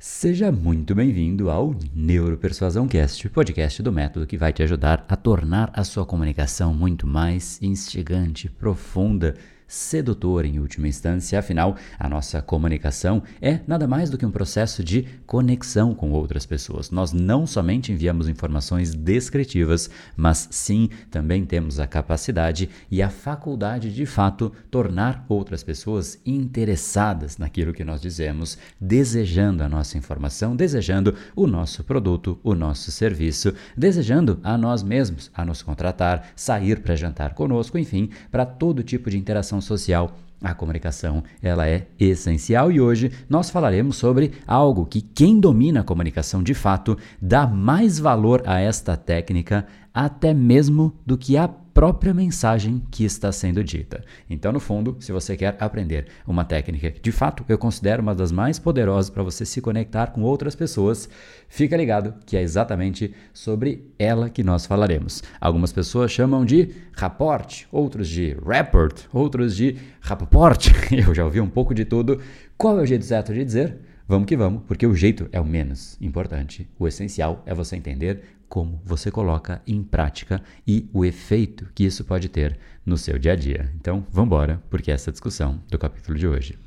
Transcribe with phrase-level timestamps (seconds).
[0.00, 5.72] Seja muito bem-vindo ao Neuropersuasão Cast, podcast do método que vai te ajudar a tornar
[5.74, 9.34] a sua comunicação muito mais instigante, profunda
[9.68, 14.82] sedutor em última instância, afinal, a nossa comunicação é nada mais do que um processo
[14.82, 16.90] de conexão com outras pessoas.
[16.90, 23.94] Nós não somente enviamos informações descritivas, mas sim também temos a capacidade e a faculdade
[23.94, 31.14] de fato tornar outras pessoas interessadas naquilo que nós dizemos, desejando a nossa informação, desejando
[31.36, 36.96] o nosso produto, o nosso serviço, desejando a nós mesmos a nos contratar, sair para
[36.96, 40.12] jantar conosco, enfim, para todo tipo de interação comunicação social.
[40.40, 45.84] A comunicação, ela é essencial e hoje nós falaremos sobre algo que quem domina a
[45.84, 52.12] comunicação de fato dá mais valor a esta técnica até mesmo do que a própria
[52.12, 54.02] mensagem que está sendo dita.
[54.28, 58.16] Então, no fundo, se você quer aprender uma técnica que de fato eu considero uma
[58.16, 61.08] das mais poderosas para você se conectar com outras pessoas,
[61.48, 65.22] fica ligado que é exatamente sobre ela que nós falaremos.
[65.40, 70.66] Algumas pessoas chamam de rapport, outros de rapport, outros de rapport.
[70.90, 72.20] Eu já ouvi um pouco de tudo.
[72.56, 73.78] Qual é o jeito certo de dizer?
[74.10, 76.66] Vamos que vamos, porque o jeito é o menos importante.
[76.78, 82.02] O essencial é você entender como você coloca em prática e o efeito que isso
[82.06, 83.70] pode ter no seu dia a dia.
[83.78, 86.58] Então, vamos embora, porque essa é a discussão do capítulo de hoje.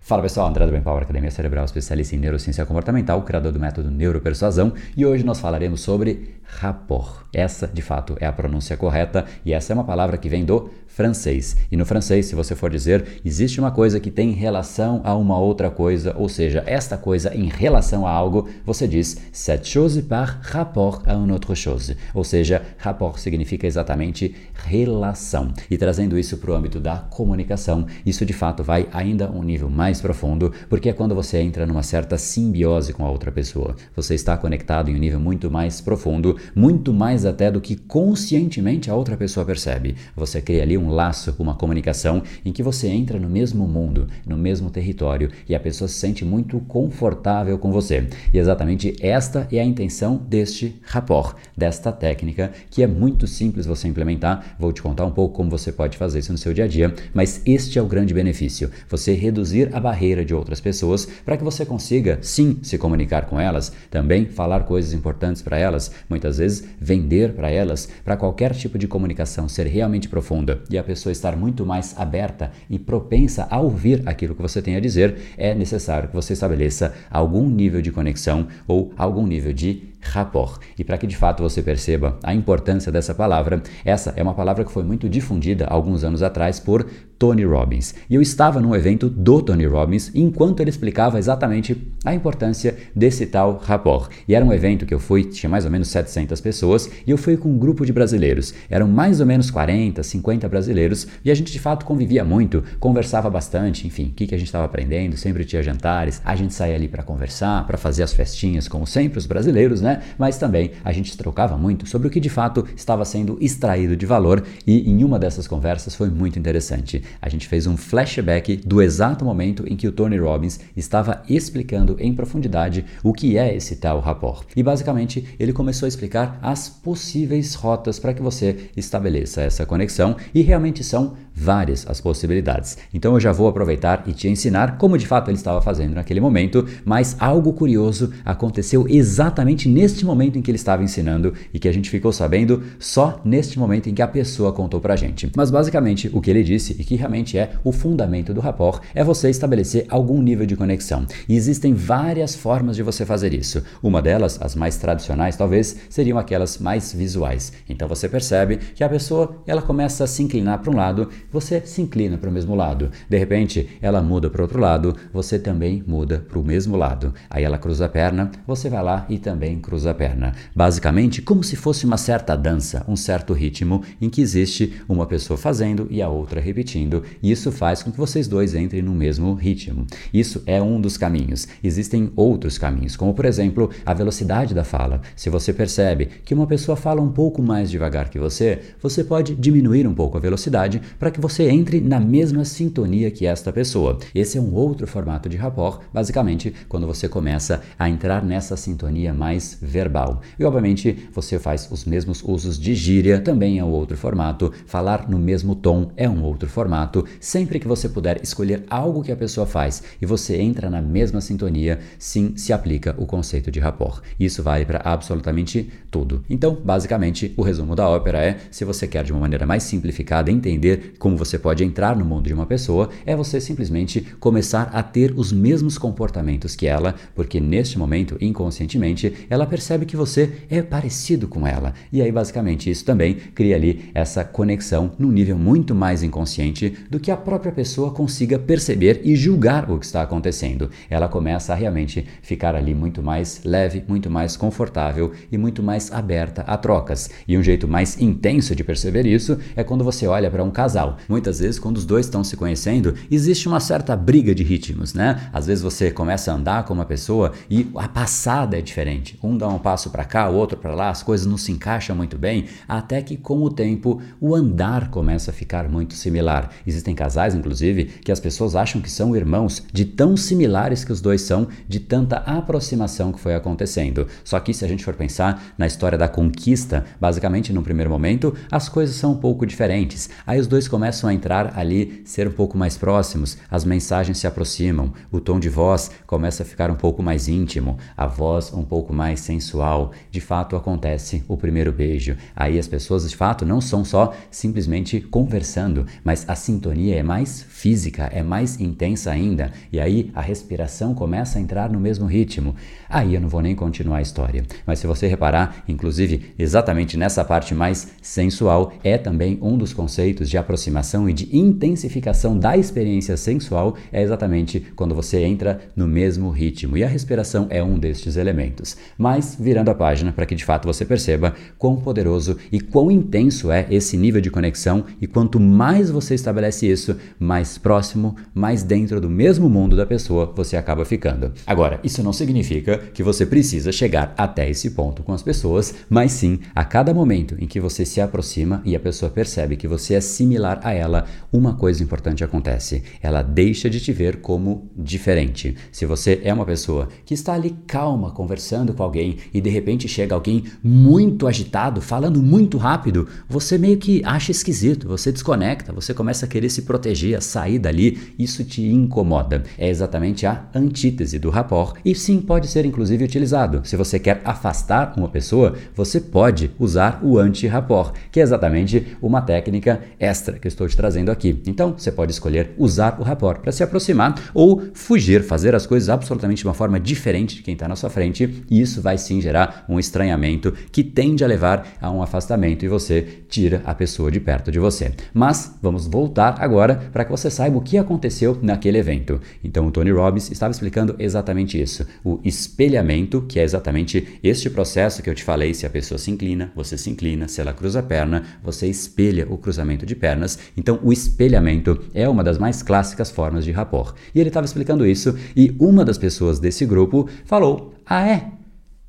[0.00, 3.90] Fala pessoal, André do Brain Power, Academia Cerebral, especialista em neurociência comportamental, criador do método
[3.90, 7.24] Neuropersuasão, e hoje nós falaremos sobre rapport.
[7.32, 10.70] Essa, de fato, é a pronúncia correta e essa é uma palavra que vem do
[10.94, 11.56] francês.
[11.72, 15.36] E no francês, se você for dizer, existe uma coisa que tem relação a uma
[15.36, 20.38] outra coisa, ou seja, esta coisa em relação a algo, você diz cette chose par
[20.42, 21.96] rapport à une autre chose.
[22.14, 25.52] Ou seja, rapport significa exatamente relação.
[25.68, 29.68] E trazendo isso para o âmbito da comunicação, isso de fato vai ainda um nível
[29.68, 33.74] mais profundo, porque é quando você entra numa certa simbiose com a outra pessoa.
[33.96, 38.90] Você está conectado em um nível muito mais profundo, muito mais até do que conscientemente
[38.90, 39.94] a outra pessoa percebe.
[40.16, 44.36] Você cria ali um laço, uma comunicação em que você entra no mesmo mundo, no
[44.36, 48.08] mesmo território e a pessoa se sente muito confortável com você.
[48.32, 53.88] E exatamente esta é a intenção deste rapport, desta técnica, que é muito simples você
[53.88, 54.56] implementar.
[54.58, 56.94] Vou te contar um pouco como você pode fazer isso no seu dia a dia,
[57.12, 61.44] mas este é o grande benefício: você reduzir a barreira de outras pessoas para que
[61.44, 65.90] você consiga, sim, se comunicar com elas, também falar coisas importantes para elas,
[66.38, 71.12] vezes vender para elas, para qualquer tipo de comunicação ser realmente profunda e a pessoa
[71.12, 75.54] estar muito mais aberta e propensa a ouvir aquilo que você tem a dizer, é
[75.54, 80.60] necessário que você estabeleça algum nível de conexão ou algum nível de rapport.
[80.78, 84.64] E para que de fato você perceba a importância dessa palavra, essa é uma palavra
[84.64, 86.86] que foi muito difundida alguns anos atrás por
[87.24, 87.94] Tony Robbins.
[88.10, 91.74] E eu estava num evento do Tony Robbins enquanto ele explicava exatamente
[92.04, 94.10] a importância desse tal rapport.
[94.28, 97.16] E era um evento que eu fui, tinha mais ou menos 700 pessoas, e eu
[97.16, 98.52] fui com um grupo de brasileiros.
[98.68, 103.30] Eram mais ou menos 40, 50 brasileiros, e a gente de fato convivia muito, conversava
[103.30, 106.74] bastante, enfim, o que, que a gente estava aprendendo, sempre tinha jantares, a gente saía
[106.74, 110.02] ali para conversar, para fazer as festinhas, como sempre os brasileiros, né?
[110.18, 114.04] Mas também a gente trocava muito sobre o que de fato estava sendo extraído de
[114.04, 117.02] valor, e em uma dessas conversas foi muito interessante.
[117.20, 121.96] A gente fez um flashback do exato momento em que o Tony Robbins estava explicando
[121.98, 124.46] em profundidade o que é esse tal rapport.
[124.56, 130.16] E basicamente ele começou a explicar as possíveis rotas para que você estabeleça essa conexão
[130.34, 132.78] e realmente são várias as possibilidades.
[132.92, 136.20] Então eu já vou aproveitar e te ensinar como de fato ele estava fazendo naquele
[136.20, 141.68] momento, mas algo curioso aconteceu exatamente neste momento em que ele estava ensinando e que
[141.68, 145.30] a gente ficou sabendo só neste momento em que a pessoa contou pra gente.
[145.36, 149.02] Mas basicamente o que ele disse e que realmente é o fundamento do rapport é
[149.02, 151.06] você estabelecer algum nível de conexão.
[151.28, 153.62] E existem várias formas de você fazer isso.
[153.82, 157.52] Uma delas, as mais tradicionais talvez, seriam aquelas mais visuais.
[157.68, 161.60] Então você percebe que a pessoa ela começa a se inclinar para um lado você
[161.66, 162.92] se inclina para o mesmo lado.
[163.08, 167.12] De repente, ela muda para o outro lado, você também muda para o mesmo lado.
[167.28, 170.32] Aí ela cruza a perna, você vai lá e também cruza a perna.
[170.54, 175.36] Basicamente, como se fosse uma certa dança, um certo ritmo em que existe uma pessoa
[175.36, 179.34] fazendo e a outra repetindo, e isso faz com que vocês dois entrem no mesmo
[179.34, 179.88] ritmo.
[180.12, 181.48] Isso é um dos caminhos.
[181.64, 185.00] Existem outros caminhos, como por exemplo, a velocidade da fala.
[185.16, 189.34] Se você percebe que uma pessoa fala um pouco mais devagar que você, você pode
[189.34, 193.98] diminuir um pouco a velocidade para que você entre na mesma sintonia que esta pessoa.
[194.14, 199.14] Esse é um outro formato de rapport, basicamente quando você começa a entrar nessa sintonia
[199.14, 200.20] mais verbal.
[200.38, 204.52] E obviamente você faz os mesmos usos de gíria, também é um outro formato.
[204.66, 207.06] Falar no mesmo tom é um outro formato.
[207.18, 211.22] Sempre que você puder escolher algo que a pessoa faz e você entra na mesma
[211.22, 214.02] sintonia, sim, se aplica o conceito de rapport.
[214.20, 216.22] Isso vale para absolutamente tudo.
[216.28, 220.30] Então, basicamente, o resumo da ópera é: se você quer de uma maneira mais simplificada
[220.30, 224.82] entender como você pode entrar no mundo de uma pessoa, é você simplesmente começar a
[224.82, 230.62] ter os mesmos comportamentos que ela, porque neste momento, inconscientemente, ela percebe que você é
[230.62, 231.74] parecido com ela.
[231.92, 237.00] E aí, basicamente, isso também cria ali essa conexão num nível muito mais inconsciente do
[237.00, 240.70] que a própria pessoa consiga perceber e julgar o que está acontecendo.
[240.88, 245.92] Ela começa a realmente ficar ali muito mais leve, muito mais confortável e muito mais
[245.92, 247.10] aberta a trocas.
[247.26, 250.93] E um jeito mais intenso de perceber isso é quando você olha para um casal.
[251.08, 255.30] Muitas vezes, quando os dois estão se conhecendo, existe uma certa briga de ritmos, né?
[255.32, 259.18] Às vezes você começa a andar com uma pessoa e a passada é diferente.
[259.22, 261.96] Um dá um passo para cá, o outro para lá, as coisas não se encaixam
[261.96, 266.50] muito bem, até que com o tempo o andar começa a ficar muito similar.
[266.66, 271.00] Existem casais, inclusive, que as pessoas acham que são irmãos, de tão similares que os
[271.00, 274.06] dois são, de tanta aproximação que foi acontecendo.
[274.22, 278.34] Só que se a gente for pensar na história da conquista, basicamente no primeiro momento
[278.50, 280.10] as coisas são um pouco diferentes.
[280.26, 284.26] Aí os dois começam a entrar ali, ser um pouco mais próximos, as mensagens se
[284.26, 288.62] aproximam, o tom de voz começa a ficar um pouco mais íntimo, a voz um
[288.62, 289.92] pouco mais sensual.
[290.10, 292.16] De fato acontece o primeiro beijo.
[292.34, 297.42] Aí as pessoas de fato não são só simplesmente conversando, mas a sintonia é mais
[297.42, 302.54] física, é mais intensa ainda, e aí a respiração começa a entrar no mesmo ritmo.
[302.88, 307.24] Aí eu não vou nem continuar a história, mas se você reparar, inclusive exatamente nessa
[307.24, 310.36] parte mais sensual, é também um dos conceitos de
[310.74, 316.76] aproximação e de intensificação da experiência sensual, é exatamente quando você entra no mesmo ritmo,
[316.76, 318.76] e a respiração é um destes elementos.
[318.98, 323.50] Mas virando a página para que de fato você perceba quão poderoso e quão intenso
[323.50, 329.00] é esse nível de conexão, e quanto mais você estabelece isso, mais próximo, mais dentro
[329.00, 331.32] do mesmo mundo da pessoa você acaba ficando.
[331.46, 336.12] Agora, isso não significa que você precisa chegar até esse ponto com as pessoas, mas
[336.12, 339.94] sim a cada momento em que você se aproxima e a pessoa percebe que você
[339.94, 345.54] é similar a ela, uma coisa importante acontece: ela deixa de te ver como diferente.
[345.70, 349.86] Se você é uma pessoa que está ali calma conversando com alguém e de repente
[349.86, 355.92] chega alguém muito agitado, falando muito rápido, você meio que acha esquisito, você desconecta, você
[355.92, 359.42] começa a querer se proteger, a sair dali, isso te incomoda.
[359.58, 363.60] É exatamente a antítese do rapport e sim pode ser inclusive utilizado.
[363.64, 369.20] Se você quer afastar uma pessoa, você pode usar o anti-rapport, que é exatamente uma
[369.20, 371.42] técnica extra que eu estou te trazendo aqui.
[371.46, 375.88] Então, você pode escolher usar o rapport para se aproximar ou fugir, fazer as coisas
[375.88, 379.20] absolutamente de uma forma diferente de quem está na sua frente, e isso vai sim
[379.20, 384.10] gerar um estranhamento que tende a levar a um afastamento e você tira a pessoa
[384.10, 384.92] de perto de você.
[385.12, 389.20] Mas vamos voltar agora para que você saiba o que aconteceu naquele evento.
[389.42, 395.02] Então, o Tony Robbins estava explicando exatamente isso, o espelhamento, que é exatamente este processo
[395.02, 397.80] que eu te falei, se a pessoa se inclina, você se inclina, se ela cruza
[397.80, 400.38] a perna, você espelha o cruzamento de pernas.
[400.56, 403.94] Então, o espelhamento é uma das mais clássicas formas de rapport.
[404.14, 408.30] E ele estava explicando isso e uma das pessoas desse grupo falou: "Ah, é?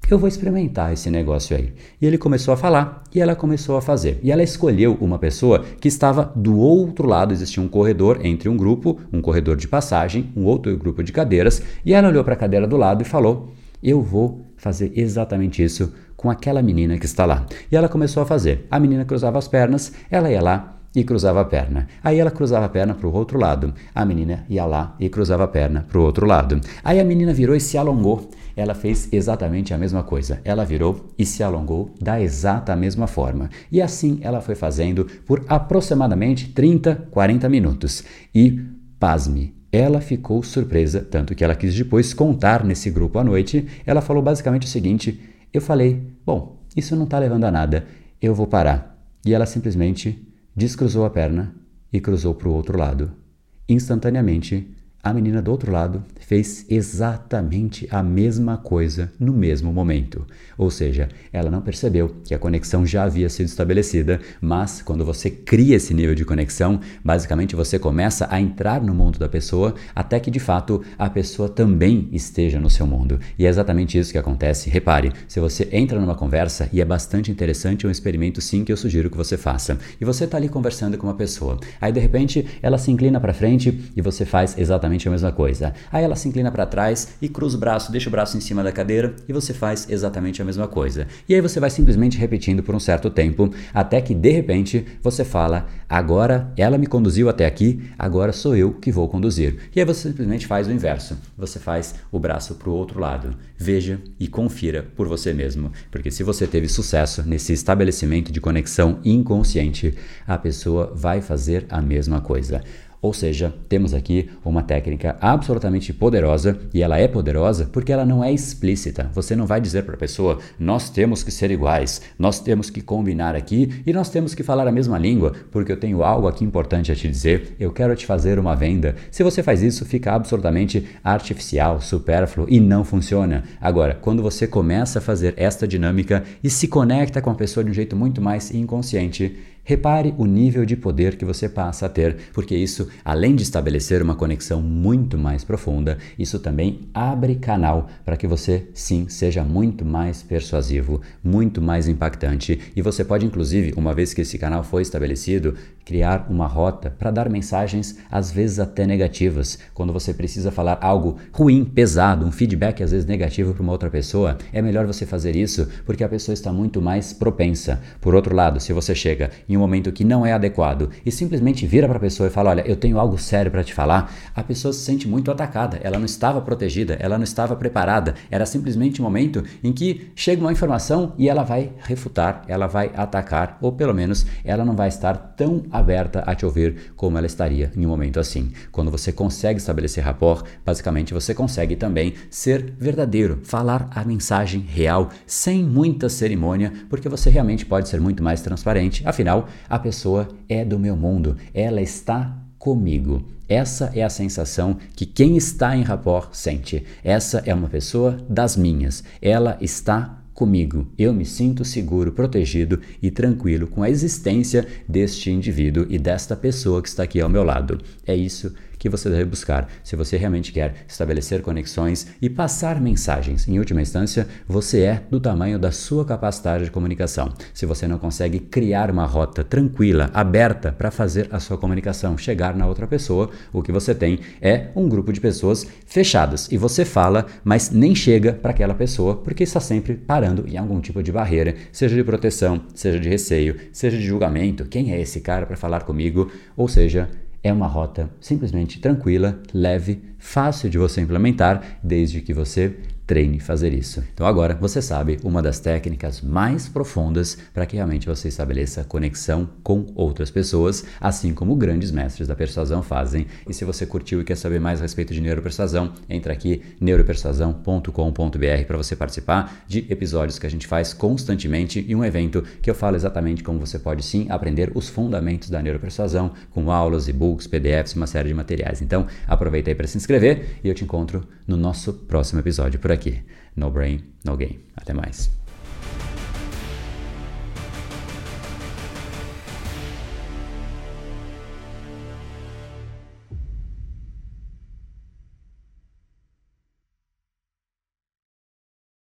[0.09, 1.73] eu vou experimentar esse negócio aí.
[1.99, 4.19] E ele começou a falar e ela começou a fazer.
[4.21, 8.55] E ela escolheu uma pessoa que estava do outro lado, existia um corredor entre um
[8.55, 12.37] grupo, um corredor de passagem, um outro grupo de cadeiras, e ela olhou para a
[12.37, 17.25] cadeira do lado e falou: Eu vou fazer exatamente isso com aquela menina que está
[17.25, 17.45] lá.
[17.71, 18.67] E ela começou a fazer.
[18.69, 21.87] A menina cruzava as pernas, ela ia lá e cruzava a perna.
[22.03, 23.73] Aí ela cruzava a perna para o outro lado.
[23.93, 26.61] A menina ia lá e cruzava a perna para o outro lado.
[26.83, 30.39] Aí a menina virou e se alongou ela fez exatamente a mesma coisa.
[30.43, 33.49] Ela virou e se alongou da exata mesma forma.
[33.71, 38.03] E assim ela foi fazendo por aproximadamente 30, 40 minutos.
[38.33, 38.61] E,
[38.97, 43.67] pasme, ela ficou surpresa, tanto que ela quis depois contar nesse grupo à noite.
[43.85, 45.19] Ela falou basicamente o seguinte:
[45.53, 47.85] Eu falei, bom, isso não está levando a nada,
[48.21, 48.97] eu vou parar.
[49.25, 50.25] E ela simplesmente
[50.55, 51.53] descruzou a perna
[51.91, 53.11] e cruzou para o outro lado.
[53.67, 54.74] Instantaneamente,
[55.05, 60.25] a menina do outro lado fez exatamente a mesma coisa no mesmo momento.
[60.57, 65.29] Ou seja, ela não percebeu que a conexão já havia sido estabelecida, mas quando você
[65.29, 70.19] cria esse nível de conexão, basicamente você começa a entrar no mundo da pessoa até
[70.19, 73.19] que de fato a pessoa também esteja no seu mundo.
[73.37, 74.71] E é exatamente isso que acontece.
[74.71, 78.71] Repare, se você entra numa conversa e é bastante interessante, é um experimento sim que
[78.71, 79.77] eu sugiro que você faça.
[80.01, 81.59] E você está ali conversando com uma pessoa.
[81.79, 85.73] Aí de repente ela se inclina para frente e você faz exatamente a mesma coisa.
[85.91, 88.63] Aí ela se inclina para trás e cruza o braço, deixa o braço em cima
[88.63, 91.07] da cadeira e você faz exatamente a mesma coisa.
[91.27, 95.25] E aí você vai simplesmente repetindo por um certo tempo até que de repente você
[95.25, 99.57] fala: agora ela me conduziu até aqui, agora sou eu que vou conduzir.
[99.75, 101.17] E aí você simplesmente faz o inverso.
[101.37, 103.35] Você faz o braço para o outro lado.
[103.57, 108.99] Veja e confira por você mesmo, porque se você teve sucesso nesse estabelecimento de conexão
[109.03, 109.95] inconsciente,
[110.27, 112.61] a pessoa vai fazer a mesma coisa.
[113.05, 118.23] Ou seja, temos aqui uma técnica absolutamente poderosa e ela é poderosa porque ela não
[118.23, 119.11] é explícita.
[119.13, 122.81] Você não vai dizer para a pessoa: nós temos que ser iguais, nós temos que
[122.81, 126.43] combinar aqui e nós temos que falar a mesma língua porque eu tenho algo aqui
[126.43, 128.95] importante a te dizer, eu quero te fazer uma venda.
[129.11, 133.43] Se você faz isso, fica absolutamente artificial, supérfluo e não funciona.
[133.61, 137.69] Agora, quando você começa a fazer esta dinâmica e se conecta com a pessoa de
[137.69, 142.17] um jeito muito mais inconsciente, Repare o nível de poder que você passa a ter,
[142.31, 148.15] porque isso, além de estabelecer uma conexão muito mais profunda, isso também abre canal para
[148.15, 153.93] que você, sim, seja muito mais persuasivo, muito mais impactante e você pode, inclusive, uma
[153.93, 158.85] vez que esse canal foi estabelecido, criar uma rota para dar mensagens, às vezes até
[158.85, 159.59] negativas.
[159.73, 163.89] Quando você precisa falar algo ruim, pesado, um feedback às vezes negativo para uma outra
[163.89, 167.81] pessoa, é melhor você fazer isso porque a pessoa está muito mais propensa.
[168.01, 171.11] Por outro lado, se você chega em em um momento que não é adequado e
[171.11, 174.13] simplesmente vira para a pessoa e fala: Olha, eu tenho algo sério para te falar,
[174.35, 175.79] a pessoa se sente muito atacada.
[175.81, 178.15] Ela não estava protegida, ela não estava preparada.
[178.29, 182.91] Era simplesmente um momento em que chega uma informação e ela vai refutar, ela vai
[182.95, 187.27] atacar, ou pelo menos ela não vai estar tão aberta a te ouvir como ela
[187.27, 188.51] estaria em um momento assim.
[188.71, 195.09] Quando você consegue estabelecer rapport, basicamente você consegue também ser verdadeiro, falar a mensagem real,
[195.25, 199.03] sem muita cerimônia, porque você realmente pode ser muito mais transparente.
[199.05, 203.23] Afinal, a pessoa é do meu mundo, ela está comigo.
[203.47, 206.83] Essa é a sensação que quem está em rapport sente.
[207.03, 209.03] Essa é uma pessoa das minhas.
[209.21, 210.87] Ela está comigo.
[210.97, 216.81] Eu me sinto seguro, protegido e tranquilo com a existência deste indivíduo e desta pessoa
[216.81, 217.79] que está aqui ao meu lado.
[218.05, 218.53] É isso
[218.85, 223.47] que você deve buscar se você realmente quer estabelecer conexões e passar mensagens.
[223.47, 227.33] Em última instância, você é do tamanho da sua capacidade de comunicação.
[227.51, 232.55] Se você não consegue criar uma rota tranquila, aberta para fazer a sua comunicação chegar
[232.55, 236.85] na outra pessoa, o que você tem é um grupo de pessoas fechadas e você
[236.85, 241.11] fala, mas nem chega para aquela pessoa porque está sempre parando em algum tipo de
[241.11, 244.63] barreira, seja de proteção, seja de receio, seja de julgamento.
[244.65, 246.31] Quem é esse cara para falar comigo?
[246.55, 247.09] Ou seja,
[247.45, 253.73] é uma rota simplesmente tranquila, leve, fácil de você implementar, desde que você treine fazer
[253.73, 254.03] isso.
[254.13, 259.47] Então agora você sabe uma das técnicas mais profundas para que realmente você estabeleça conexão
[259.63, 263.27] com outras pessoas, assim como grandes mestres da persuasão fazem.
[263.47, 268.65] E se você curtiu e quer saber mais a respeito de neuropersuasão, entra aqui neuropersuasão.com.br
[268.65, 272.75] para você participar de episódios que a gente faz constantemente e um evento que eu
[272.75, 277.95] falo exatamente como você pode sim aprender os fundamentos da neuropersuasão com aulas, e-books, PDFs,
[277.95, 278.81] uma série de materiais.
[278.81, 282.91] Então aproveita aí para se inscrever e eu te encontro no nosso próximo episódio por
[282.91, 283.21] aqui.
[283.55, 284.65] No Brain, No Game.
[284.75, 285.44] Até mais.